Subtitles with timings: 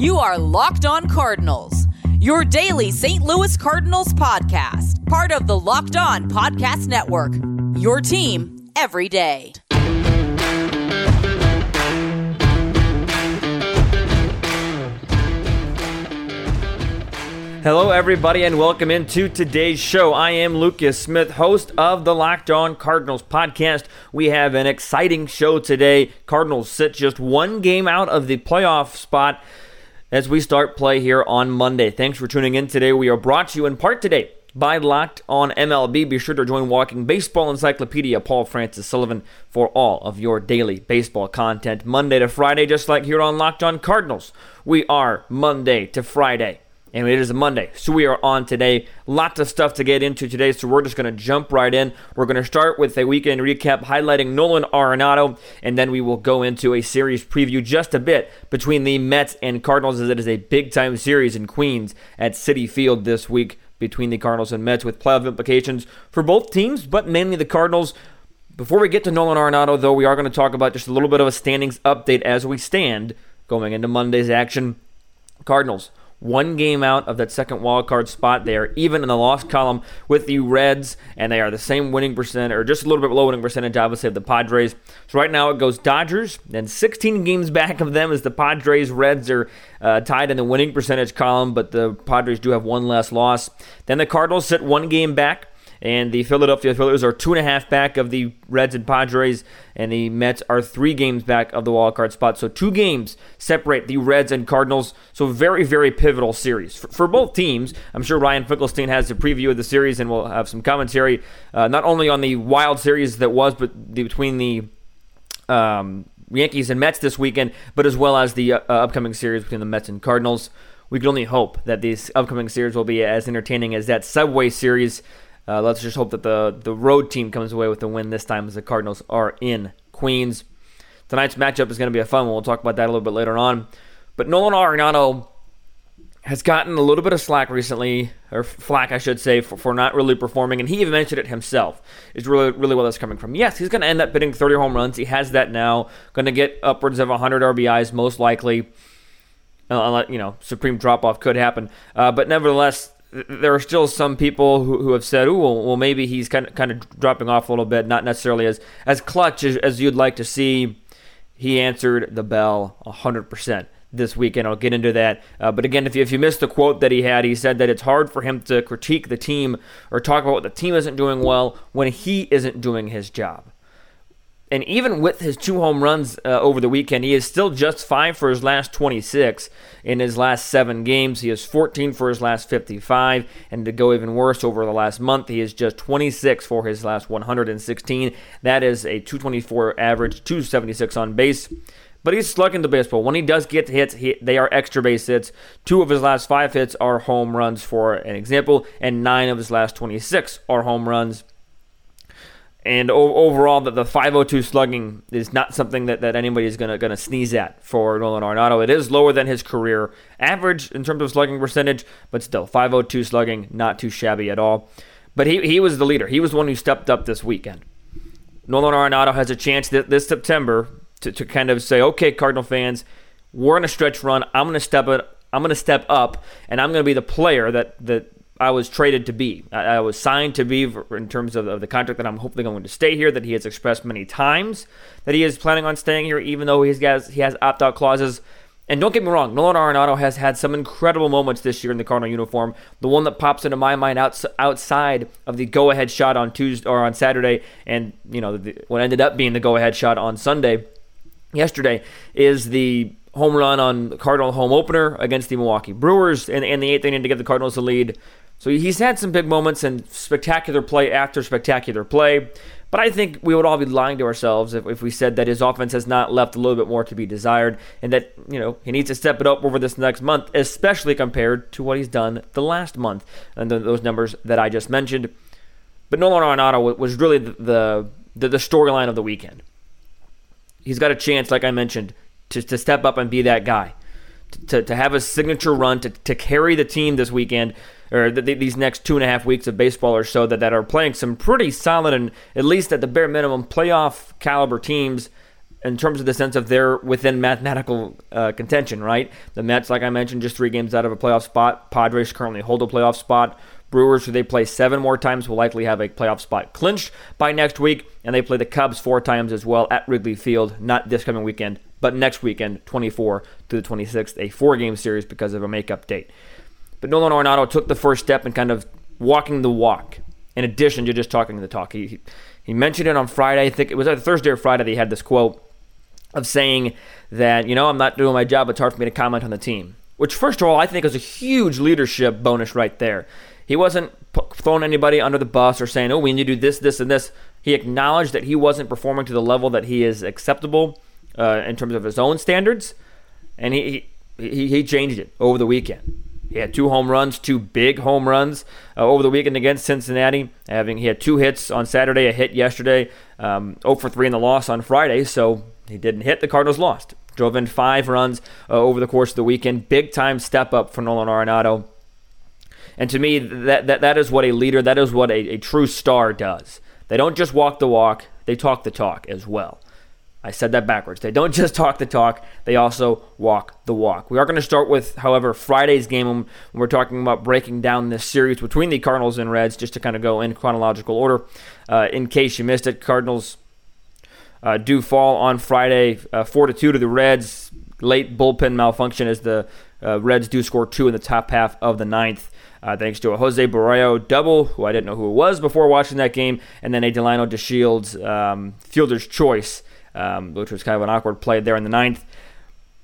[0.00, 1.86] You are Locked On Cardinals,
[2.20, 3.22] your daily St.
[3.22, 7.34] Louis Cardinals podcast, part of the Locked On Podcast Network.
[7.76, 9.52] Your team every day.
[17.62, 20.14] Hello, everybody, and welcome into today's show.
[20.14, 23.84] I am Lucas Smith, host of the Locked On Cardinals podcast.
[24.14, 26.12] We have an exciting show today.
[26.24, 29.42] Cardinals sit just one game out of the playoff spot
[30.12, 31.90] as we start play here on Monday.
[31.90, 32.92] Thanks for tuning in today.
[32.92, 36.08] We are brought to you in part today by Locked On MLB.
[36.08, 40.80] Be sure to join Walking Baseball Encyclopedia Paul Francis Sullivan for all of your daily
[40.80, 44.32] baseball content Monday to Friday, just like here on Locked On Cardinals.
[44.64, 46.60] We are Monday to Friday
[46.92, 47.70] and it is a Monday.
[47.74, 48.86] So we are on today.
[49.06, 51.92] Lots of stuff to get into today, so we're just going to jump right in.
[52.16, 56.16] We're going to start with a weekend recap highlighting Nolan Arenado, and then we will
[56.16, 60.18] go into a series preview just a bit between the Mets and Cardinals, as it
[60.18, 64.52] is a big time series in Queens at Citi Field this week between the Cardinals
[64.52, 67.94] and Mets with playoff implications for both teams, but mainly the Cardinals.
[68.54, 70.92] Before we get to Nolan Arenado, though, we are going to talk about just a
[70.92, 73.14] little bit of a standings update as we stand
[73.48, 74.76] going into Monday's action.
[75.46, 78.44] Cardinals one game out of that second wild card spot.
[78.44, 81.92] They are even in the loss column with the Reds, and they are the same
[81.92, 84.76] winning percent, or just a little bit below winning percentage, obviously, of the Padres.
[85.08, 88.90] So right now it goes Dodgers, then 16 games back of them is the Padres.
[88.90, 92.86] Reds are uh, tied in the winning percentage column, but the Padres do have one
[92.86, 93.50] less loss.
[93.86, 95.46] Then the Cardinals sit one game back
[95.82, 99.44] and the Philadelphia Phillies are two and a half back of the Reds and Padres,
[99.74, 102.38] and the Mets are three games back of the wild card spot.
[102.38, 104.92] So two games separate the Reds and Cardinals.
[105.12, 107.72] So very, very pivotal series for, for both teams.
[107.94, 111.22] I'm sure Ryan Finkelstein has a preview of the series, and we'll have some commentary
[111.54, 114.64] uh, not only on the wild series that was, but the, between the
[115.48, 119.60] um, Yankees and Mets this weekend, but as well as the uh, upcoming series between
[119.60, 120.50] the Mets and Cardinals.
[120.90, 124.50] We can only hope that these upcoming series will be as entertaining as that Subway
[124.50, 125.02] series
[125.48, 128.24] uh, let's just hope that the, the road team comes away with the win this
[128.24, 130.44] time as the Cardinals are in Queens.
[131.08, 132.34] Tonight's matchup is going to be a fun one.
[132.34, 133.66] We'll talk about that a little bit later on.
[134.16, 135.28] But Nolan Arenado
[136.22, 139.74] has gotten a little bit of slack recently, or flack, I should say, for, for
[139.74, 140.60] not really performing.
[140.60, 141.80] And he even mentioned it himself.
[142.14, 143.34] Is really, really where that's coming from.
[143.34, 144.96] Yes, he's going to end up hitting 30 home runs.
[144.96, 145.88] He has that now.
[146.12, 148.68] Going to get upwards of 100 RBIs, most likely.
[149.70, 151.70] Uh, you know, supreme drop off could happen.
[151.96, 155.76] Uh, but nevertheless, there are still some people who, who have said, "Oh, well, well,
[155.76, 159.00] maybe he's kind of kind of dropping off a little bit, not necessarily as as
[159.00, 160.80] clutch as, as you'd like to see."
[161.34, 164.46] He answered the bell 100% this weekend.
[164.46, 165.22] I'll get into that.
[165.40, 167.56] Uh, but again, if you, if you missed the quote that he had, he said
[167.56, 169.56] that it's hard for him to critique the team
[169.90, 173.50] or talk about what the team isn't doing well when he isn't doing his job.
[174.52, 177.86] And even with his two home runs uh, over the weekend, he is still just
[177.86, 179.48] five for his last 26
[179.84, 181.20] in his last seven games.
[181.20, 183.26] He is 14 for his last 55.
[183.52, 186.84] And to go even worse, over the last month, he is just 26 for his
[186.84, 188.12] last 116.
[188.42, 191.48] That is a 224 average, 276 on base.
[192.02, 193.04] But he's slugging the baseball.
[193.04, 195.30] When he does get hits, he, they are extra base hits.
[195.64, 199.38] Two of his last five hits are home runs, for an example, and nine of
[199.38, 201.24] his last 26 are home runs.
[202.62, 206.78] And o- overall, the, the 502 slugging is not something that, that anybody is going
[206.78, 208.62] to sneeze at for Nolan Arenado.
[208.62, 213.04] It is lower than his career average in terms of slugging percentage, but still, 502
[213.04, 214.68] slugging, not too shabby at all.
[215.16, 216.06] But he, he was the leader.
[216.06, 217.64] He was the one who stepped up this weekend.
[218.46, 220.68] Nolan Arenado has a chance th- this September
[221.00, 222.84] to, to kind of say, okay, Cardinal fans,
[223.32, 224.24] we're in a stretch run.
[224.34, 225.06] I'm going to step it.
[225.32, 228.10] I'm going to step up, and I'm going to be the player that that
[228.40, 229.44] I was traded to be.
[229.52, 232.42] I, I was signed to be in terms of, of, the contract that I'm hopefully
[232.42, 233.12] going to stay here.
[233.12, 234.66] That he has expressed many times
[235.04, 237.74] that he is planning on staying here, even though he's got he has opt out
[237.74, 238.22] clauses.
[238.66, 241.76] And don't get me wrong, Nolan Arenado has had some incredible moments this year in
[241.76, 242.54] the Cardinal uniform.
[242.80, 246.68] The one that pops into my mind outs, outside of the go-ahead shot on Tuesday
[246.68, 250.16] or on Saturday, and you know the, what ended up being the go-ahead shot on
[250.16, 250.64] Sunday,
[251.32, 251.82] yesterday,
[252.14, 256.60] is the home run on the Cardinal home opener against the Milwaukee Brewers in, in
[256.60, 257.98] the eighth inning to give the Cardinals the lead.
[258.40, 262.30] So he's had some big moments and spectacular play after spectacular play.
[262.70, 265.28] But I think we would all be lying to ourselves if, if we said that
[265.28, 268.40] his offense has not left a little bit more to be desired and that, you
[268.40, 271.76] know, he needs to step it up over this next month, especially compared to what
[271.76, 273.04] he's done the last month
[273.36, 275.14] and the, those numbers that I just mentioned.
[275.90, 279.42] But Nolan Arenado was really the, the, the, storyline of the weekend.
[280.64, 281.92] He's got a chance, like I mentioned,
[282.30, 283.74] to, to step up and be that guy,
[284.48, 287.54] to, to have a signature run, to, to carry the team this weekend
[287.92, 290.52] or the, these next two and a half weeks of baseball or so that, that
[290.52, 295.10] are playing some pretty solid and at least at the bare minimum playoff caliber teams
[295.62, 299.12] in terms of the sense of they're within mathematical uh, contention, right?
[299.34, 301.70] The Mets, like I mentioned, just three games out of a playoff spot.
[301.70, 303.38] Padres currently hold a playoff spot.
[303.70, 307.30] Brewers, who they play seven more times, will likely have a playoff spot clinched by
[307.30, 310.88] next week, and they play the Cubs four times as well at Wrigley Field, not
[310.88, 315.42] this coming weekend, but next weekend, 24 to the 26th, a four-game series because of
[315.42, 316.10] a makeup date.
[316.80, 318.66] But Nolan Arenado took the first step in kind of
[318.98, 319.98] walking the walk.
[320.36, 322.00] In addition to just talking the talk, he
[322.42, 323.42] he mentioned it on Friday.
[323.42, 324.64] I think it was either Thursday or Friday.
[324.64, 325.42] That he had this quote
[326.14, 326.74] of saying
[327.10, 328.48] that you know I'm not doing my job.
[328.48, 329.76] It's hard for me to comment on the team.
[329.96, 333.06] Which, first of all, I think is a huge leadership bonus right there.
[333.44, 333.92] He wasn't
[334.32, 336.90] throwing anybody under the bus or saying, "Oh, we need to do this, this, and
[336.90, 337.10] this."
[337.42, 340.80] He acknowledged that he wasn't performing to the level that he is acceptable
[341.20, 342.74] uh, in terms of his own standards,
[343.36, 343.86] and he,
[344.16, 346.02] he he changed it over the weekend.
[346.30, 348.44] He had two home runs, two big home runs
[348.76, 350.30] uh, over the weekend against Cincinnati.
[350.48, 352.88] Having he had two hits on Saturday, a hit yesterday,
[353.18, 355.02] um, 0 for 3 in the loss on Friday.
[355.02, 356.20] So he didn't hit.
[356.20, 356.94] The Cardinals lost.
[357.16, 359.68] Drove in five runs uh, over the course of the weekend.
[359.68, 361.64] Big time step up for Nolan Arenado.
[362.78, 365.36] And to me, that, that, that is what a leader, that is what a, a
[365.36, 366.60] true star does.
[366.88, 369.60] They don't just walk the walk, they talk the talk as well.
[370.22, 371.00] I said that backwards.
[371.00, 374.10] They don't just talk the talk, they also walk the walk.
[374.10, 377.88] We are going to start with, however, Friday's game when we're talking about breaking down
[377.88, 381.24] this series between the Cardinals and Reds, just to kind of go in chronological order.
[381.68, 383.36] Uh, in case you missed it, Cardinals
[384.42, 387.50] uh, do fall on Friday, uh, 4 to 2 to the Reds.
[387.82, 389.48] Late bullpen malfunction as the
[389.82, 392.30] uh, Reds do score two in the top half of the ninth
[392.62, 395.68] uh, thanks to a Jose Barrero double, who I didn't know who it was before
[395.68, 399.62] watching that game, and then a Delino DeShields um, fielder's choice,
[399.94, 402.04] um, which was kind of an awkward play there in the ninth.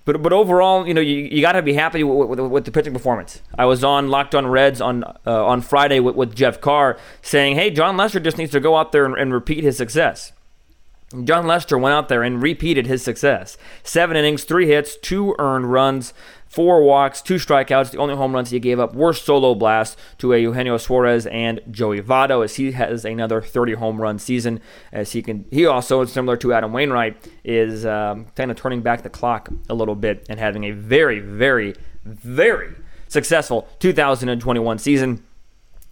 [0.04, 2.70] But, but overall, you know, you, you got to be happy with, with, with, the
[2.70, 3.42] pitching performance.
[3.58, 7.56] I was on Locked on Reds on uh, on Friday with, with Jeff Carr saying,
[7.56, 10.32] hey, Jon Lester just needs to go out there and, and repeat his success.
[11.24, 13.56] Jon Lester went out there and repeated his success.
[13.82, 16.12] Seven innings, three hits, two earned runs,
[16.48, 17.90] four walks, two strikeouts.
[17.90, 21.60] The only home runs he gave up were solo blasts to a Eugenio Suarez and
[21.70, 24.60] Joey Votto, as he has another 30 home run season.
[24.92, 29.02] As he can, he also similar to Adam Wainwright is um, kind of turning back
[29.02, 31.74] the clock a little bit and having a very, very,
[32.04, 32.74] very
[33.08, 35.25] successful 2021 season.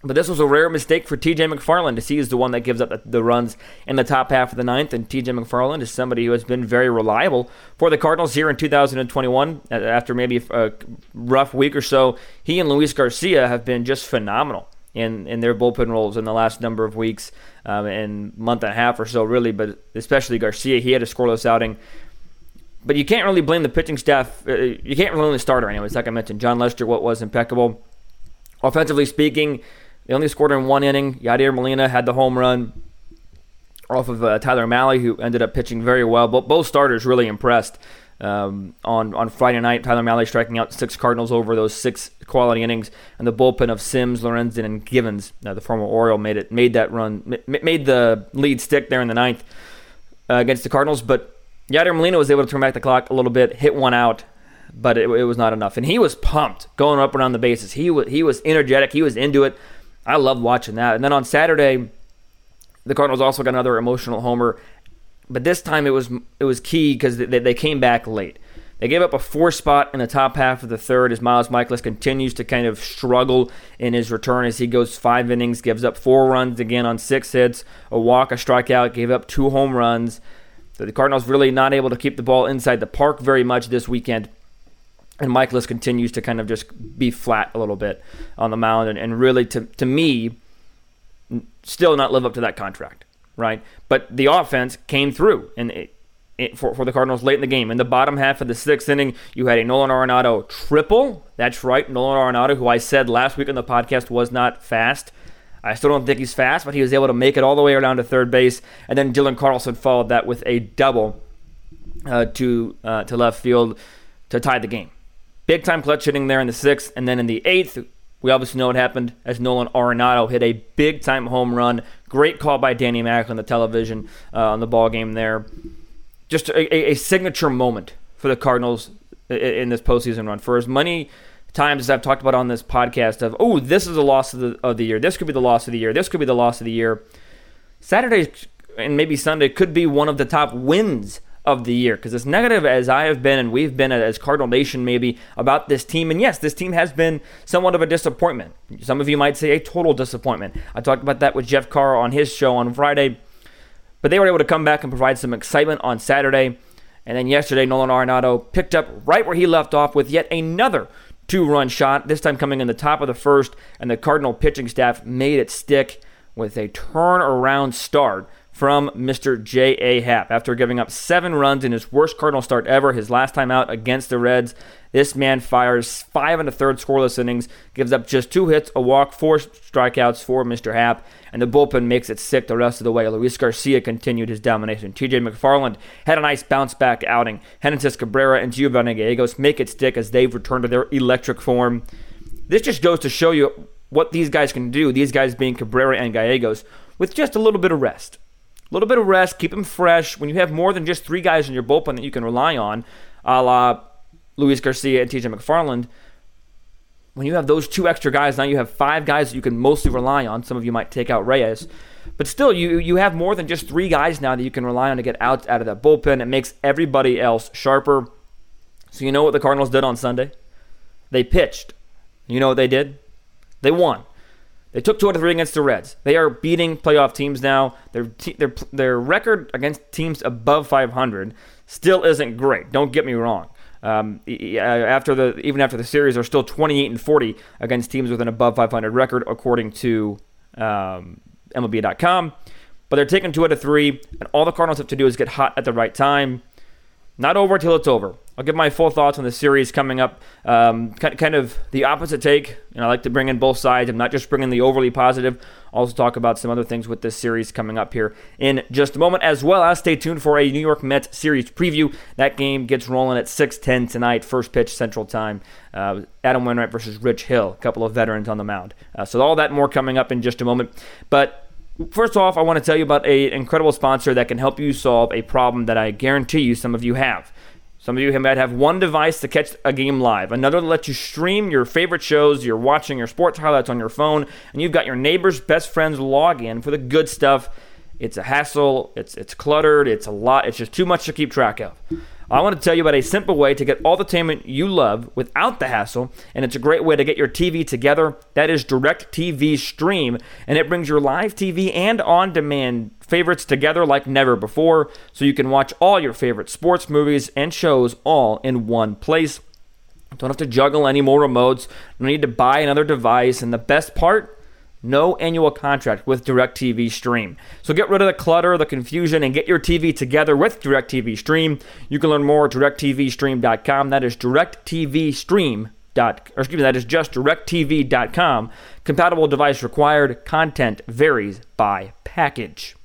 [0.04, 2.60] But this was a rare mistake for TJ McFarland as he is the one that
[2.60, 3.56] gives up the runs
[3.86, 4.92] in the top half of the ninth.
[4.92, 8.56] And TJ McFarland is somebody who has been very reliable for the Cardinals here in
[8.56, 9.62] 2021.
[9.70, 10.72] After maybe a
[11.14, 15.54] rough week or so, he and Luis Garcia have been just phenomenal in, in their
[15.54, 17.32] bullpen roles in the last number of weeks
[17.64, 19.52] um, and month and a half or so, really.
[19.52, 21.78] But especially Garcia, he had a scoreless outing.
[22.84, 24.46] But you can't really blame the pitching staff.
[24.46, 25.94] Uh, you can't really blame the starter, anyways.
[25.94, 27.82] Like I mentioned, Jon Lester, what was impeccable.
[28.62, 29.62] Offensively speaking,
[30.06, 31.14] they only scored in one inning.
[31.14, 32.72] Yadier Molina had the home run
[33.90, 36.28] off of uh, Tyler Mahle, who ended up pitching very well.
[36.28, 37.78] But both starters really impressed
[38.20, 39.82] um, on on Friday night.
[39.82, 43.80] Tyler Mahle striking out six Cardinals over those six quality innings, and the bullpen of
[43.80, 48.26] Sims, Lorenzen, and Givens, uh, the former Oriole, made it made that run, made the
[48.32, 49.42] lead stick there in the ninth
[50.28, 51.02] uh, against the Cardinals.
[51.02, 51.36] But
[51.70, 54.24] Yadier Molina was able to turn back the clock a little bit, hit one out.
[54.76, 57.38] But it, it was not enough, and he was pumped going up and around the
[57.38, 57.72] bases.
[57.72, 58.92] He was he was energetic.
[58.92, 59.56] He was into it.
[60.06, 60.94] I love watching that.
[60.94, 61.90] And then on Saturday,
[62.84, 64.58] the Cardinals also got another emotional homer,
[65.28, 68.38] but this time it was it was key because they, they came back late.
[68.78, 71.48] They gave up a four spot in the top half of the third as Miles
[71.48, 75.84] Mikolas continues to kind of struggle in his return as he goes five innings, gives
[75.84, 79.74] up four runs again on six hits, a walk, a strikeout, gave up two home
[79.74, 80.20] runs.
[80.72, 83.68] So the Cardinals really not able to keep the ball inside the park very much
[83.68, 84.28] this weekend
[85.20, 88.02] and Mikolas continues to kind of just be flat a little bit
[88.36, 90.38] on the mound and, and really to, to me
[91.62, 93.04] still not live up to that contract
[93.36, 93.62] right?
[93.88, 95.94] But the offense came through and it,
[96.38, 97.70] it, for, for the Cardinals late in the game.
[97.70, 101.26] In the bottom half of the sixth inning you had a Nolan Arenado triple.
[101.36, 105.12] That's right Nolan Arenado who I said last week on the podcast was not fast.
[105.62, 107.62] I still don't think he's fast but he was able to make it all the
[107.62, 108.60] way around to third base.
[108.88, 111.20] And then Dylan Carlson followed that with a double
[112.06, 113.78] uh, to uh, to left field
[114.28, 114.90] to tie the game
[115.46, 117.78] Big time clutch hitting there in the sixth, and then in the eighth,
[118.22, 121.82] we obviously know what happened as Nolan Arenado hit a big time home run.
[122.08, 125.44] Great call by Danny Mac on the television uh, on the ball game there.
[126.28, 128.90] Just a, a, signature moment for the Cardinals
[129.28, 130.38] in this postseason run.
[130.38, 131.10] For as many
[131.52, 134.40] times as I've talked about on this podcast of, oh, this is the loss of
[134.40, 134.98] the, of the year.
[134.98, 135.92] This could be the loss of the year.
[135.92, 137.02] This could be the loss of the year.
[137.80, 138.32] Saturday
[138.78, 141.96] and maybe Sunday could be one of the top wins of the year.
[141.96, 145.68] Because as negative as I have been and we've been as Cardinal Nation maybe about
[145.68, 148.54] this team, and yes, this team has been somewhat of a disappointment.
[148.80, 150.56] Some of you might say a total disappointment.
[150.74, 153.18] I talked about that with Jeff Carr on his show on Friday.
[154.00, 156.58] But they were able to come back and provide some excitement on Saturday.
[157.06, 160.88] And then yesterday, Nolan Arenado picked up right where he left off with yet another
[161.26, 164.34] two run shot, this time coming in the top of the first, and the Cardinal
[164.34, 166.02] pitching staff made it stick
[166.34, 169.42] with a turnaround start from Mr.
[169.42, 170.00] J.A.
[170.00, 170.30] Happ.
[170.30, 173.68] After giving up seven runs in his worst Cardinal start ever, his last time out
[173.68, 174.54] against the Reds,
[174.92, 178.80] this man fires five and a third scoreless innings, gives up just two hits, a
[178.80, 180.72] walk, four strikeouts for Mr.
[180.72, 183.08] Happ, and the bullpen makes it sick the rest of the way.
[183.08, 184.92] Luis Garcia continued his domination.
[184.92, 185.74] TJ McFarland
[186.06, 187.40] had a nice bounce back outing.
[187.60, 191.82] Genesis Cabrera and Giovanni Gallegos make it stick as they've returned to their electric form.
[192.46, 195.98] This just goes to show you what these guys can do, these guys being Cabrera
[195.98, 196.64] and Gallegos,
[196.98, 198.18] with just a little bit of rest.
[198.70, 200.18] A little bit of rest, keep them fresh.
[200.18, 202.56] When you have more than just three guys in your bullpen that you can rely
[202.56, 202.84] on,
[203.24, 203.80] a la
[204.36, 205.86] Luis Garcia and TJ McFarland,
[207.14, 209.56] when you have those two extra guys, now you have five guys that you can
[209.56, 210.42] mostly rely on.
[210.42, 211.68] Some of you might take out Reyes.
[212.16, 214.90] But still, you, you have more than just three guys now that you can rely
[214.90, 216.20] on to get outs out of that bullpen.
[216.20, 218.08] It makes everybody else sharper.
[218.90, 220.32] So you know what the Cardinals did on Sunday?
[221.10, 221.74] They pitched.
[222.26, 222.98] You know what they did?
[223.60, 224.02] They won.
[224.74, 225.96] They took two out of three against the Reds.
[226.02, 227.76] They are beating playoff teams now.
[227.92, 231.32] Their their their record against teams above 500
[231.64, 232.72] still isn't great.
[232.72, 233.48] Don't get me wrong.
[233.84, 234.20] Um,
[234.58, 238.26] after the even after the series, they're still 28 and 40 against teams with an
[238.26, 240.18] above 500 record, according to
[240.56, 241.20] um,
[241.54, 242.32] MLB.com.
[242.88, 245.16] But they're taking two out of three, and all the Cardinals have to do is
[245.16, 246.42] get hot at the right time.
[247.16, 248.16] Not over till it's over.
[248.36, 250.20] I'll give my full thoughts on the series coming up.
[250.44, 252.56] Um, kind of the opposite take.
[252.74, 253.88] And I like to bring in both sides.
[253.88, 255.40] I'm not just bringing the overly positive.
[255.72, 258.96] I'll also talk about some other things with this series coming up here in just
[258.96, 261.94] a moment, as well as stay tuned for a New York Mets series preview.
[262.16, 265.40] That game gets rolling at 6:10 tonight, first pitch Central Time.
[265.72, 268.74] Uh, Adam Wainwright versus Rich Hill, a couple of veterans on the mound.
[268.96, 270.70] Uh, so all that more coming up in just a moment.
[271.10, 271.43] But
[271.90, 274.72] First off, I want to tell you about an incredible sponsor that can help you
[274.72, 277.32] solve a problem that I guarantee you some of you have.
[277.78, 280.86] Some of you might have one device to catch a game live, another to let
[280.86, 284.72] you stream your favorite shows, you're watching your sports highlights on your phone, and you've
[284.72, 287.50] got your neighbor's best friend's login for the good stuff.
[287.98, 291.32] It's a hassle, it's it's cluttered, it's a lot, it's just too much to keep
[291.32, 291.82] track of.
[292.30, 294.68] I want to tell you about a simple way to get all the entertainment you
[294.68, 298.16] love without the hassle, and it's a great way to get your TV together.
[298.34, 303.84] That is DirecTV Stream, and it brings your live TV and on demand favorites together
[303.84, 308.38] like never before, so you can watch all your favorite sports, movies, and shows all
[308.38, 309.40] in one place.
[310.16, 311.66] Don't have to juggle any more remotes,
[311.98, 314.33] no need to buy another device, and the best part,
[314.84, 317.36] no annual contract with DirecTV Stream.
[317.62, 321.18] So get rid of the clutter, the confusion, and get your TV together with DirecTV
[321.18, 321.58] Stream.
[321.88, 323.90] You can learn more at directvstream.com.
[323.90, 324.16] That is
[326.36, 328.50] or excuse me, that is just directv.com.
[328.84, 330.24] Compatible device required.
[330.24, 332.76] Content varies by package.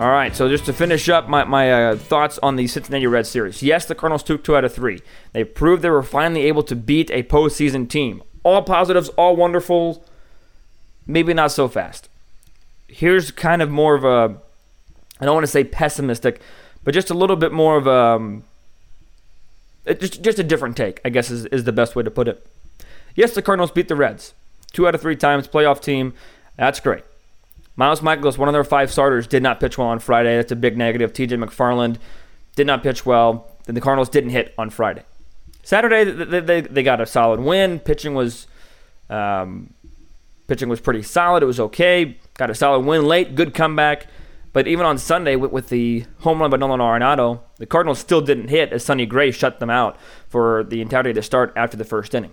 [0.00, 3.28] All right, so just to finish up my, my uh, thoughts on the Cincinnati Reds
[3.28, 3.62] series.
[3.62, 5.02] Yes, the Cardinals took two out of three.
[5.34, 8.22] They proved they were finally able to beat a postseason team.
[8.42, 10.02] All positives, all wonderful,
[11.06, 12.08] maybe not so fast.
[12.88, 14.38] Here's kind of more of a,
[15.20, 16.40] I don't want to say pessimistic,
[16.82, 18.44] but just a little bit more of a, um,
[19.86, 22.46] just, just a different take, I guess is, is the best way to put it.
[23.14, 24.32] Yes, the Cardinals beat the Reds.
[24.72, 26.14] Two out of three times, playoff team.
[26.56, 27.04] That's great.
[27.80, 30.36] Miles Mikolas, one of their five starters, did not pitch well on Friday.
[30.36, 31.14] That's a big negative.
[31.14, 31.96] TJ McFarland
[32.54, 33.56] did not pitch well.
[33.64, 35.02] Then the Cardinals didn't hit on Friday.
[35.62, 37.78] Saturday, they, they, they got a solid win.
[37.78, 38.46] Pitching was
[39.08, 39.72] um,
[40.46, 41.42] pitching was pretty solid.
[41.42, 42.18] It was okay.
[42.36, 43.34] Got a solid win late.
[43.34, 44.08] Good comeback.
[44.52, 48.20] But even on Sunday, with, with the home run by Nolan Arenado, the Cardinals still
[48.20, 49.96] didn't hit as Sonny Gray shut them out
[50.28, 52.32] for the entirety of the start after the first inning.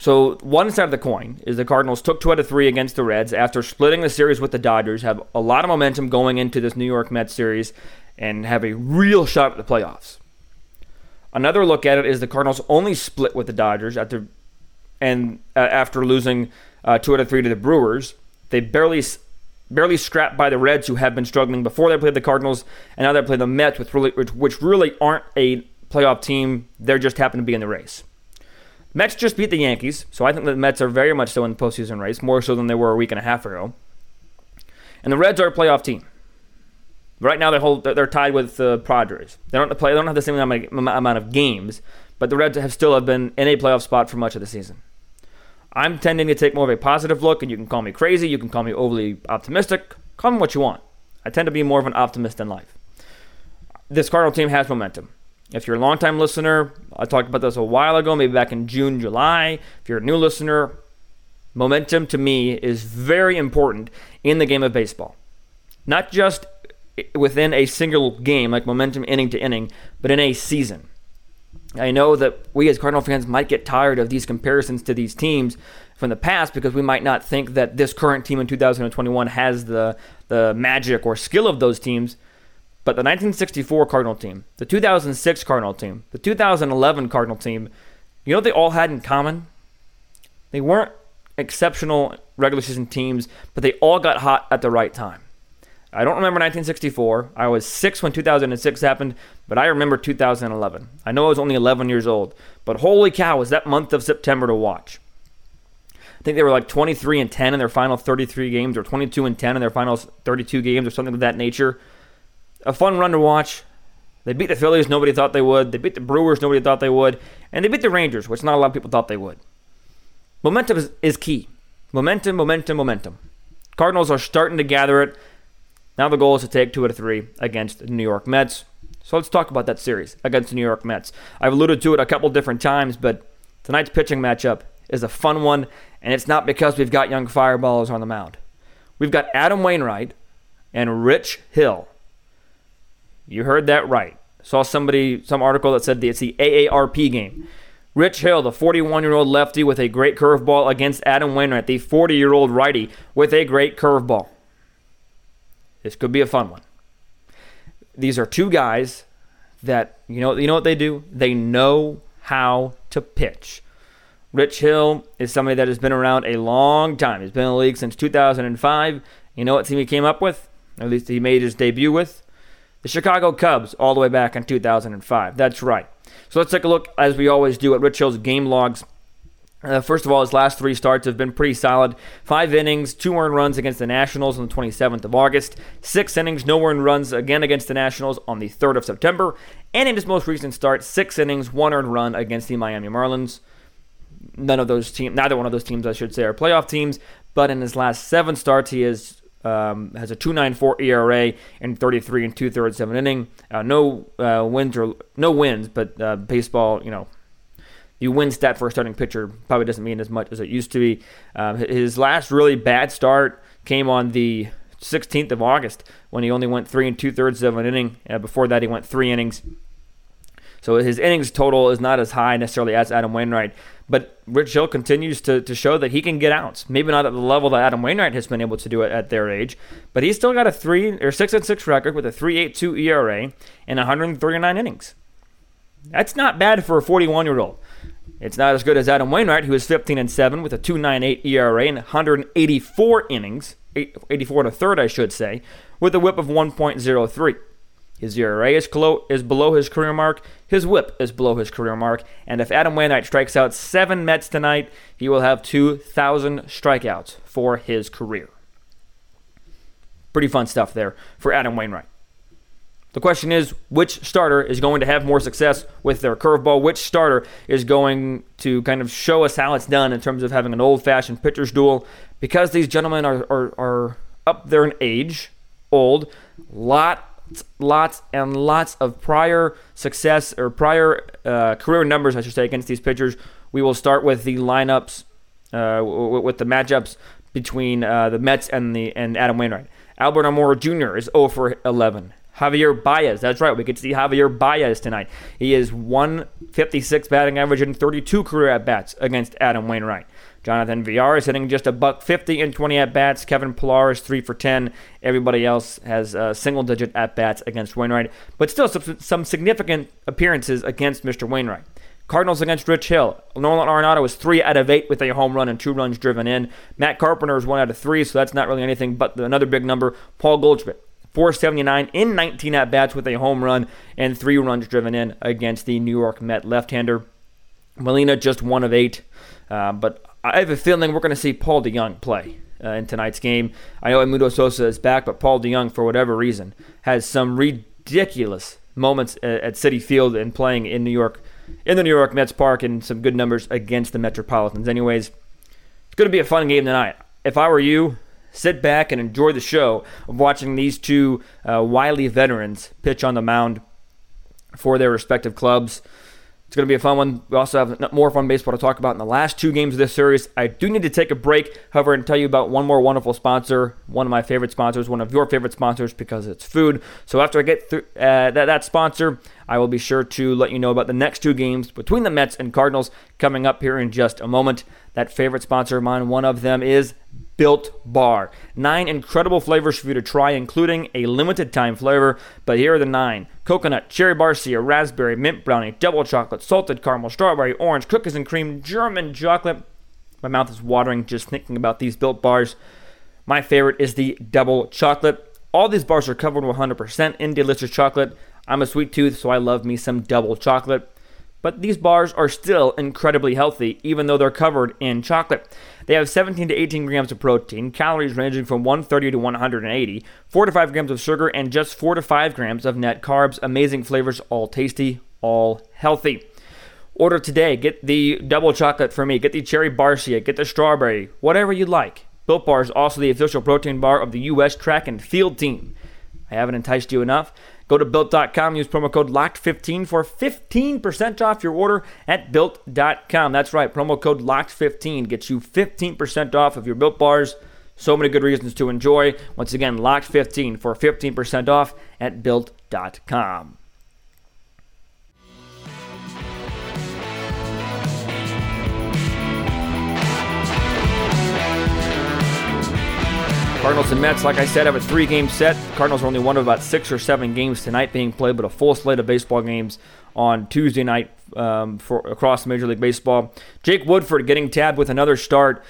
[0.00, 2.96] So one side of the coin is the Cardinals took two out of three against
[2.96, 6.38] the Reds after splitting the series with the Dodgers, have a lot of momentum going
[6.38, 7.74] into this New York Mets series,
[8.16, 10.16] and have a real shot at the playoffs.
[11.34, 14.26] Another look at it is the Cardinals only split with the Dodgers after
[15.02, 16.50] and uh, after losing
[16.82, 18.14] uh, two out of three to the Brewers.
[18.48, 19.04] They barely
[19.70, 22.64] barely scrapped by the Reds, who have been struggling before they played the Cardinals,
[22.96, 26.68] and now they play the Mets, which really, which, which really aren't a playoff team.
[26.80, 28.02] They just happen to be in the race.
[28.92, 31.52] Mets just beat the Yankees, so I think the Mets are very much so in
[31.52, 33.72] the postseason race, more so than they were a week and a half ago.
[35.02, 36.06] And the Reds are a playoff team.
[37.20, 39.38] Right now, they hold, they're tied with the Padres.
[39.50, 39.92] They don't play.
[39.92, 41.82] They don't have the same amount of games,
[42.18, 44.46] but the Reds have still have been in a playoff spot for much of the
[44.46, 44.82] season.
[45.72, 48.28] I'm tending to take more of a positive look, and you can call me crazy,
[48.28, 50.82] you can call me overly optimistic, call me what you want.
[51.24, 52.76] I tend to be more of an optimist in life.
[53.88, 55.10] This Cardinal team has momentum.
[55.52, 58.68] If you're a longtime listener, I talked about this a while ago, maybe back in
[58.68, 59.58] June, July.
[59.82, 60.78] If you're a new listener,
[61.54, 63.90] momentum to me is very important
[64.22, 65.16] in the game of baseball.
[65.86, 66.46] Not just
[67.14, 70.88] within a single game, like momentum inning to inning, but in a season.
[71.74, 75.14] I know that we as Cardinal fans might get tired of these comparisons to these
[75.14, 75.56] teams
[75.96, 79.64] from the past because we might not think that this current team in 2021 has
[79.66, 79.96] the
[80.28, 82.16] the magic or skill of those teams.
[82.84, 87.68] But the 1964 Cardinal team, the 2006 Cardinal team, the 2011 Cardinal team,
[88.24, 89.46] you know what they all had in common?
[90.50, 90.92] They weren't
[91.36, 95.22] exceptional regular season teams, but they all got hot at the right time.
[95.92, 97.30] I don't remember 1964.
[97.34, 99.16] I was six when 2006 happened,
[99.48, 100.88] but I remember 2011.
[101.04, 102.34] I know I was only 11 years old,
[102.64, 105.00] but holy cow, was that month of September to watch.
[105.96, 109.26] I think they were like 23 and 10 in their final 33 games, or 22
[109.26, 111.80] and 10 in their final 32 games, or something of that nature.
[112.66, 113.62] A fun run to watch.
[114.24, 115.72] They beat the Phillies, nobody thought they would.
[115.72, 117.18] They beat the Brewers, nobody thought they would.
[117.52, 119.38] And they beat the Rangers, which not a lot of people thought they would.
[120.42, 121.48] Momentum is, is key.
[121.92, 123.18] Momentum, momentum, momentum.
[123.76, 125.16] Cardinals are starting to gather it.
[125.96, 128.64] Now the goal is to take two out of three against the New York Mets.
[129.02, 131.12] So let's talk about that series against the New York Mets.
[131.40, 133.26] I've alluded to it a couple different times, but
[133.64, 135.66] tonight's pitching matchup is a fun one,
[136.02, 138.36] and it's not because we've got young fireballs on the mound.
[138.98, 140.14] We've got Adam Wainwright
[140.72, 141.88] and Rich Hill.
[143.30, 144.18] You heard that right.
[144.42, 147.46] Saw somebody, some article that said it's the AARP game.
[147.94, 151.78] Rich Hill, the 41 year old lefty with a great curveball against Adam Wainwright, the
[151.78, 154.28] 40 year old righty with a great curveball.
[155.84, 156.62] This could be a fun one.
[157.96, 159.04] These are two guys
[159.62, 161.04] that you know you know what they do?
[161.12, 163.62] They know how to pitch.
[164.32, 167.20] Rich Hill is somebody that has been around a long time.
[167.20, 169.02] He's been in the league since 2005.
[169.36, 170.48] You know what team he came up with?
[170.78, 172.22] At least he made his debut with?
[172.82, 175.36] The Chicago Cubs all the way back in 2005.
[175.36, 175.86] That's right.
[176.28, 178.84] So let's take a look, as we always do, at Rich Hill's game logs
[179.62, 181.94] uh, first of all, his last three starts have been pretty solid.
[182.24, 185.56] Five innings, two earned runs against the Nationals on the 27th of August.
[185.82, 189.36] Six innings, no earned runs again against the Nationals on the 3rd of September.
[189.74, 193.40] And in his most recent start, six innings, one earned run against the Miami Marlins.
[194.34, 196.98] None of those teams, neither one of those teams, I should say, are playoff teams.
[197.34, 202.24] But in his last seven starts, he is um, has a 2.94 ERA and 33
[202.24, 203.28] and two thirds of an inning.
[203.50, 207.06] Uh, no uh, wins or no wins, but uh, baseball, you know,
[207.98, 210.72] you win stat for a starting pitcher probably doesn't mean as much as it used
[210.72, 211.02] to be.
[211.36, 214.48] Um, his last really bad start came on the
[214.80, 217.96] 16th of August when he only went three and two thirds of an inning.
[218.08, 219.42] Uh, before that, he went three innings.
[220.60, 223.54] So his innings total is not as high necessarily as Adam Wainwright.
[223.88, 226.68] But Rich Hill continues to, to show that he can get outs.
[226.68, 229.10] Maybe not at the level that Adam Wainwright has been able to do it at
[229.10, 229.58] their age,
[229.92, 233.32] but he's still got a three or six and six record with a 3.82 ERA
[233.66, 234.94] and 139 innings.
[235.86, 237.58] That's not bad for a 41 year old.
[238.20, 241.24] It's not as good as Adam Wainwright, who is 15 and 7 with a 2.98
[241.24, 245.40] ERA and 184 innings, 84 and a third, I should say,
[245.80, 247.36] with a WHIP of 1.03.
[248.00, 250.24] His ERA is below, is below his career mark.
[250.46, 252.02] His WHIP is below his career mark.
[252.26, 257.58] And if Adam Wainwright strikes out seven Mets tonight, he will have 2,000 strikeouts for
[257.58, 258.30] his career.
[260.14, 261.84] Pretty fun stuff there for Adam Wainwright.
[262.94, 266.62] The question is which starter is going to have more success with their curveball?
[266.62, 270.32] Which starter is going to kind of show us how it's done in terms of
[270.32, 271.86] having an old fashioned pitcher's duel?
[272.18, 275.30] Because these gentlemen are, are, are up there in age,
[275.70, 276.12] old,
[276.50, 277.02] lots,
[277.58, 282.68] lots, and lots of prior success or prior uh, career numbers, I should say, against
[282.68, 283.16] these pitchers.
[283.52, 285.04] We will start with the lineups,
[285.52, 286.96] uh, with the matchups
[287.32, 289.66] between uh, the Mets and the and Adam Wainwright.
[289.98, 290.96] Albert Almora Jr.
[290.96, 292.14] is 0 for 11.
[292.38, 293.20] Javier Baez.
[293.20, 293.54] That's right.
[293.54, 295.08] We could see Javier Baez tonight.
[295.38, 300.06] He is 156 batting average and 32 career at bats against Adam Wainwright.
[300.42, 303.24] Jonathan Villar is hitting just a buck 50 in 20 at bats.
[303.24, 304.72] Kevin Pillar is 3 for 10.
[305.02, 309.90] Everybody else has uh, single digit at bats against Wainwright, but still some, some significant
[310.06, 311.28] appearances against Mr.
[311.28, 311.64] Wainwright.
[312.08, 313.22] Cardinals against Rich Hill.
[313.36, 316.26] Nolan Arenado is three out of eight with a home run and two runs driven
[316.26, 316.50] in.
[316.76, 319.64] Matt Carpenter is one out of three, so that's not really anything but another big
[319.64, 319.94] number.
[320.18, 324.94] Paul Goldschmidt 479 in 19 at bats with a home run and three runs driven
[324.94, 327.04] in against the New York Met left hander.
[327.76, 329.02] Molina just one of eight,
[329.48, 332.86] uh, but I have a feeling we're going to see Paul DeJong play uh, in
[332.86, 333.52] tonight's game.
[333.82, 338.58] I know Edmundo Sosa is back, but Paul DeJong, for whatever reason, has some ridiculous
[338.74, 341.22] moments at, at Citi Field and playing in New York,
[341.64, 344.68] in the New York Mets park, and some good numbers against the Metropolitans.
[344.68, 346.96] Anyways, it's going to be a fun game tonight.
[347.24, 347.96] If I were you,
[348.30, 353.14] sit back and enjoy the show of watching these two uh, wily veterans pitch on
[353.14, 353.60] the mound.
[354.56, 355.80] for their respective clubs.
[356.50, 357.22] It's going to be a fun one.
[357.28, 359.78] We also have more fun baseball to talk about in the last two games of
[359.78, 360.28] this series.
[360.36, 363.14] I do need to take a break, however, and tell you about one more wonderful
[363.14, 366.82] sponsor, one of my favorite sponsors, one of your favorite sponsors because it's food.
[367.06, 370.50] So after I get through uh, that, that sponsor, I will be sure to let
[370.50, 373.78] you know about the next two games between the Mets and Cardinals coming up here
[373.78, 374.64] in just a moment.
[374.94, 376.94] That favorite sponsor of mine, one of them is
[377.40, 378.30] Built Bar.
[378.54, 382.18] Nine incredible flavors for you to try, including a limited time flavor.
[382.44, 387.08] But here are the nine coconut, cherry barcia, raspberry, mint brownie, double chocolate, salted caramel,
[387.08, 389.62] strawberry, orange, cookies and cream, German chocolate.
[390.22, 392.56] My mouth is watering just thinking about these Built Bars.
[393.24, 395.38] My favorite is the double chocolate.
[395.52, 398.14] All these bars are covered 100% in delicious chocolate.
[398.48, 400.94] I'm a sweet tooth, so I love me some double chocolate.
[401.42, 405.50] But these bars are still incredibly healthy, even though they're covered in chocolate.
[405.86, 410.46] They have 17 to 18 grams of protein, calories ranging from 130 to 180, 4
[410.46, 413.38] to 5 grams of sugar, and just 4 to 5 grams of net carbs.
[413.42, 416.26] Amazing flavors, all tasty, all healthy.
[416.94, 417.56] Order today.
[417.56, 419.18] Get the double chocolate for me.
[419.18, 420.22] Get the cherry barcia.
[420.22, 421.08] Get the strawberry.
[421.20, 422.06] Whatever you like.
[422.26, 424.54] Built Bar is also the official protein bar of the U.S.
[424.54, 425.74] track and field team.
[426.30, 427.32] I haven't enticed you enough.
[427.70, 433.30] Go to built.com, use promo code LOCKED15 for 15% off your order at built.com.
[433.30, 437.36] That's right, promo code LOCKED15 gets you 15% off of your built bars.
[437.76, 439.14] So many good reasons to enjoy.
[439.36, 443.59] Once again, LOCKED15 for 15% off at built.com.
[453.60, 455.54] Cardinals and Mets, like I said, have a three game set.
[455.76, 458.48] Cardinals are only one of about six or seven games tonight being played, but a
[458.48, 459.78] full slate of baseball games
[460.16, 463.34] on Tuesday night um, for across Major League Baseball.
[463.62, 465.62] Jake Woodford getting tabbed with another start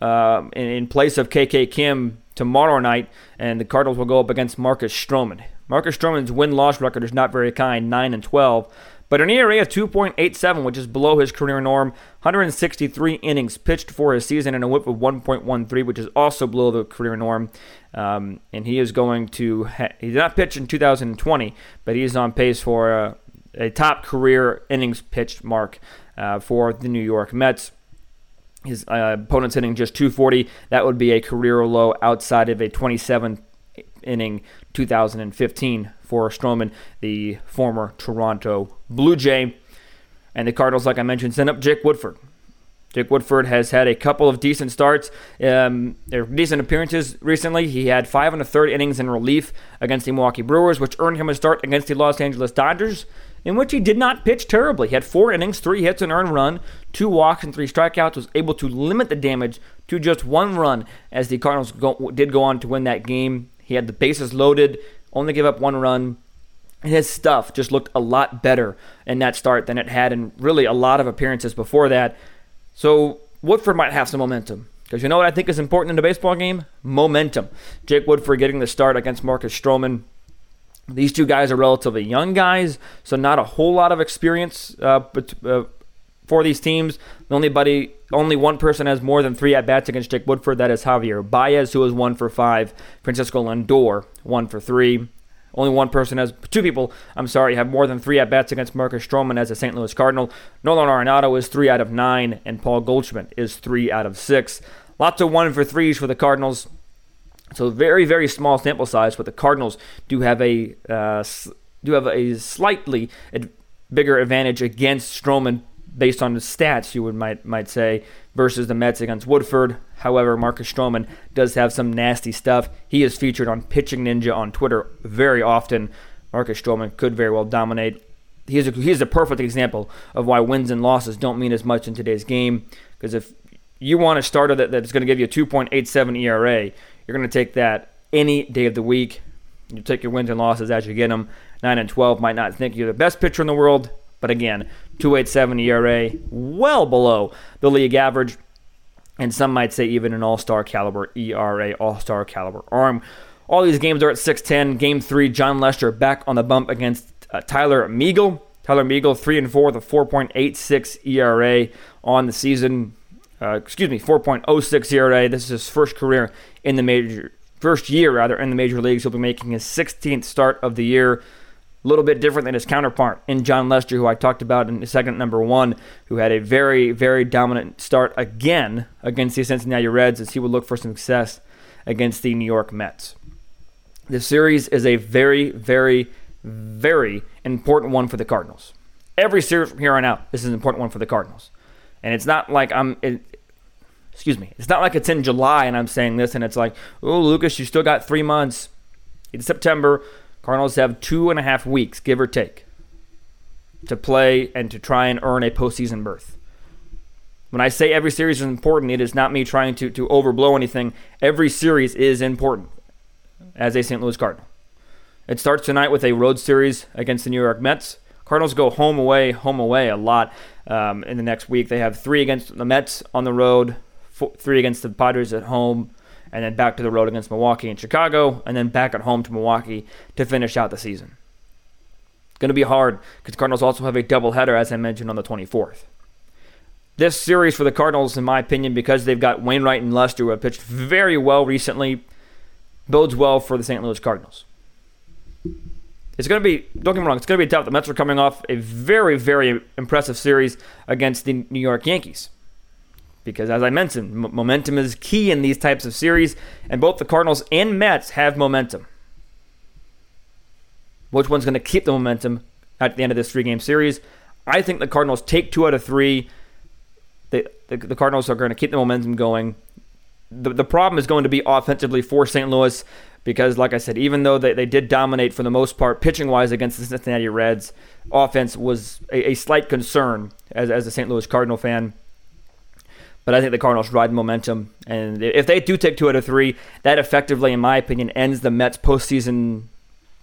[0.00, 4.30] uh, in, in, place of KK Kim tomorrow night, and the Cardinals will go up
[4.30, 5.44] against Marcus Stroman.
[5.68, 8.74] Marcus Stroman's win loss record is not very kind, 9 and 12.
[9.08, 11.90] But an ERA of 2.87, which is below his career norm,
[12.22, 16.70] 163 innings pitched for his season, and a whip of 1.13, which is also below
[16.70, 17.50] the career norm.
[17.94, 22.02] Um, and he is going to, ha- he did not pitch in 2020, but he
[22.02, 23.16] is on pace for a,
[23.54, 25.78] a top career innings pitched mark
[26.18, 27.72] uh, for the New York Mets.
[28.64, 30.48] His uh, opponent's hitting just 240.
[30.68, 33.38] That would be a career low outside of a 27
[34.02, 34.42] inning
[34.74, 39.56] 2015 for Stroman, the former Toronto Blue Jay.
[40.34, 42.16] And the Cardinals, like I mentioned, sent up Jake Woodford.
[42.92, 45.10] Jake Woodford has had a couple of decent starts,
[45.42, 45.96] um,
[46.34, 47.68] decent appearances recently.
[47.68, 51.18] He had five and a third innings in relief against the Milwaukee Brewers, which earned
[51.18, 53.04] him a start against the Los Angeles Dodgers,
[53.44, 54.88] in which he did not pitch terribly.
[54.88, 56.60] He had four innings, three hits, an earned run,
[56.92, 58.16] two walks, and three strikeouts.
[58.16, 62.32] Was able to limit the damage to just one run, as the Cardinals go, did
[62.32, 63.50] go on to win that game.
[63.68, 64.78] He had the bases loaded,
[65.12, 66.16] only gave up one run.
[66.82, 70.64] His stuff just looked a lot better in that start than it had in really
[70.64, 72.16] a lot of appearances before that.
[72.74, 74.70] So Woodford might have some momentum.
[74.84, 76.64] Because you know what I think is important in a baseball game?
[76.82, 77.50] Momentum.
[77.84, 80.04] Jake Woodford getting the start against Marcus Stroman.
[80.88, 85.00] These two guys are relatively young guys, so not a whole lot of experience uh,
[85.12, 85.64] but, uh,
[86.26, 86.98] for these teams.
[87.28, 90.58] The only buddy, only one person has more than three at bats against Jake Woodford.
[90.58, 92.72] That is Javier Baez, who is one for five.
[93.02, 95.08] Francisco Lindor, one for three.
[95.54, 96.92] Only one person has two people.
[97.16, 99.74] I'm sorry, have more than three at bats against Marcus Stroman as a St.
[99.74, 100.30] Louis Cardinal.
[100.62, 104.60] Nolan Arenado is three out of nine, and Paul Goldschmidt is three out of six.
[104.98, 106.68] Lots of one for threes for the Cardinals.
[107.54, 111.24] So very very small sample size, but the Cardinals do have a uh,
[111.82, 113.08] do have a slightly
[113.92, 115.62] bigger advantage against Stroman
[115.96, 119.76] based on the stats, you would might might say, versus the Mets against Woodford.
[119.98, 122.68] However, Marcus Stroman does have some nasty stuff.
[122.88, 125.90] He is featured on Pitching Ninja on Twitter very often.
[126.32, 128.02] Marcus Stroman could very well dominate.
[128.46, 131.86] He's a, he's a perfect example of why wins and losses don't mean as much
[131.86, 132.66] in today's game.
[132.98, 133.32] Because if
[133.78, 137.28] you want a starter that, that's going to give you a 2.87 ERA, you're going
[137.28, 139.20] to take that any day of the week.
[139.72, 141.28] You take your wins and losses as you get them.
[141.62, 144.68] 9 and 12 might not think you're the best pitcher in the world, but again,
[144.98, 148.36] 287 ERA, well below the league average.
[149.18, 153.02] And some might say even an all star caliber ERA, all star caliber arm.
[153.48, 154.78] All these games are at 6'10.
[154.78, 158.40] Game three, Jon Lester back on the bump against uh, Tylor Megill.
[158.62, 161.68] Tylor Megill, 3 and 4 with a 4.86 ERA
[162.04, 162.92] on the season.
[163.40, 165.28] Uh, excuse me, 4.06 ERA.
[165.28, 166.30] This is his first career
[166.62, 169.04] in the major, first year rather, in the major leagues.
[169.04, 171.22] He'll be making his 16th start of the year
[171.84, 174.84] a little bit different than his counterpart in Jon Lester, who I talked about in
[174.86, 180.20] second number one, who had a very, very dominant start again against the Cincinnati Reds
[180.20, 181.40] as he would look for success
[181.86, 183.14] against the New York Mets.
[184.08, 186.08] This series is a very, very,
[186.42, 188.74] very important one for the Cardinals.
[189.16, 191.50] Every series from here on out, this is an important one for the Cardinals.
[192.02, 192.96] And it's not like I'm.
[193.02, 193.20] It,
[194.12, 194.52] excuse me.
[194.58, 197.58] It's not like it's in July and I'm saying this and it's like, oh, Lucas,
[197.58, 198.68] you still got three months.
[199.32, 200.02] It's September.
[200.48, 202.64] Cardinals have two and a half weeks, give or take,
[203.86, 206.38] to play and to try and earn a postseason berth.
[207.50, 210.56] When I say every series is important, it is not me trying to, to overblow
[210.56, 210.94] anything.
[211.20, 212.70] Every series is important
[213.54, 214.00] as a St.
[214.00, 214.46] Louis Cardinal.
[215.28, 217.98] It starts tonight with a road series against the New York Mets.
[218.24, 220.32] Cardinals go home away, home away a lot
[220.66, 221.68] um, in the next week.
[221.68, 223.76] They have three against the Mets on the road,
[224.08, 225.90] four, three against the Padres at home,
[226.32, 229.22] and then back to the road against Milwaukee and Chicago, and then back at home
[229.22, 229.86] to Milwaukee
[230.16, 231.16] to finish out the season.
[232.30, 235.16] It's going to be hard because Cardinals also have a doubleheader, as I mentioned, on
[235.16, 235.84] the 24th.
[236.96, 240.30] This series for the Cardinals, in my opinion, because they've got Wainwright and Lester, who
[240.30, 242.04] have pitched very well recently,
[242.88, 243.82] bodes well for the St.
[243.82, 244.44] Louis Cardinals.
[246.18, 247.64] It's going to be, don't get me wrong, it's going to be tough.
[247.64, 250.56] The Mets are coming off a very, very impressive series
[250.88, 252.30] against the New York Yankees.
[253.32, 256.34] Because, as I mentioned, m- momentum is key in these types of series,
[256.70, 258.86] and both the Cardinals and Mets have momentum.
[261.10, 262.42] Which one's going to keep the momentum
[262.80, 264.00] at the end of this three game series?
[264.46, 266.30] I think the Cardinals take two out of three.
[267.28, 269.54] The, the, the Cardinals are going to keep the momentum going.
[270.30, 272.48] The, the problem is going to be offensively for St.
[272.48, 272.82] Louis
[273.24, 276.28] because, like I said, even though they, they did dominate for the most part pitching
[276.28, 277.74] wise against the Cincinnati Reds,
[278.10, 281.10] offense was a, a slight concern as, as a St.
[281.10, 281.92] Louis Cardinal fan.
[283.28, 284.72] But I think the Cardinals ride momentum.
[284.86, 288.40] And if they do take two out of three, that effectively, in my opinion, ends
[288.40, 289.64] the Mets' postseason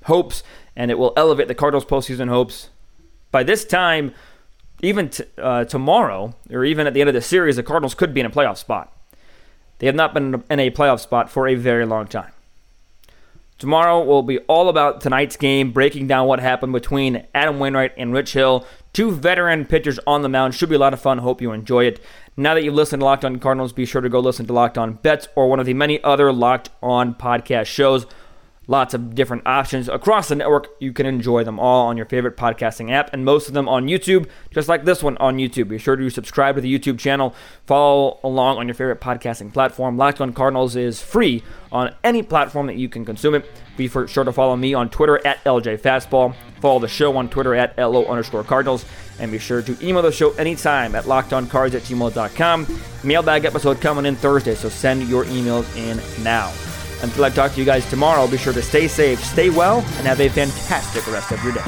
[0.05, 0.41] hopes
[0.75, 2.69] and it will elevate the Cardinals' postseason hopes.
[3.29, 4.15] By this time,
[4.81, 8.11] even t- uh, tomorrow, or even at the end of the series, the Cardinals could
[8.11, 8.91] be in a playoff spot.
[9.77, 12.31] They have not been in a playoff spot for a very long time.
[13.57, 18.11] Tomorrow will be all about tonight's game, breaking down what happened between Adam Wainwright and
[18.11, 18.65] Rich Hill.
[18.91, 20.53] Two veteran pitchers on the mound.
[20.55, 21.19] Should be a lot of fun.
[21.19, 22.01] Hope you enjoy it.
[22.35, 24.77] Now that you've listened to Locked On Cardinals, be sure to go listen to Locked
[24.77, 28.05] On Bets or one of the many other Locked On podcast shows.
[28.67, 30.67] Lots of different options across the network.
[30.79, 33.87] You can enjoy them all on your favorite podcasting app, and most of them on
[33.87, 35.69] YouTube, just like this one on YouTube.
[35.69, 37.35] Be sure to subscribe to the YouTube channel.
[37.65, 39.97] Follow along on your favorite podcasting platform.
[39.97, 43.49] Locked on Cardinals is free on any platform that you can consume it.
[43.77, 46.33] Be sure to follow me on Twitter at LJ Fastball.
[46.61, 48.85] Follow the show on Twitter at LO underscore Cardinals.
[49.19, 52.81] And be sure to email the show anytime at lockedoncards at gmail.com.
[53.03, 56.51] Mailbag episode coming in Thursday, so send your emails in now.
[57.05, 60.07] Until I talk to you guys tomorrow, be sure to stay safe, stay well, and
[60.07, 61.61] have a fantastic rest of your day.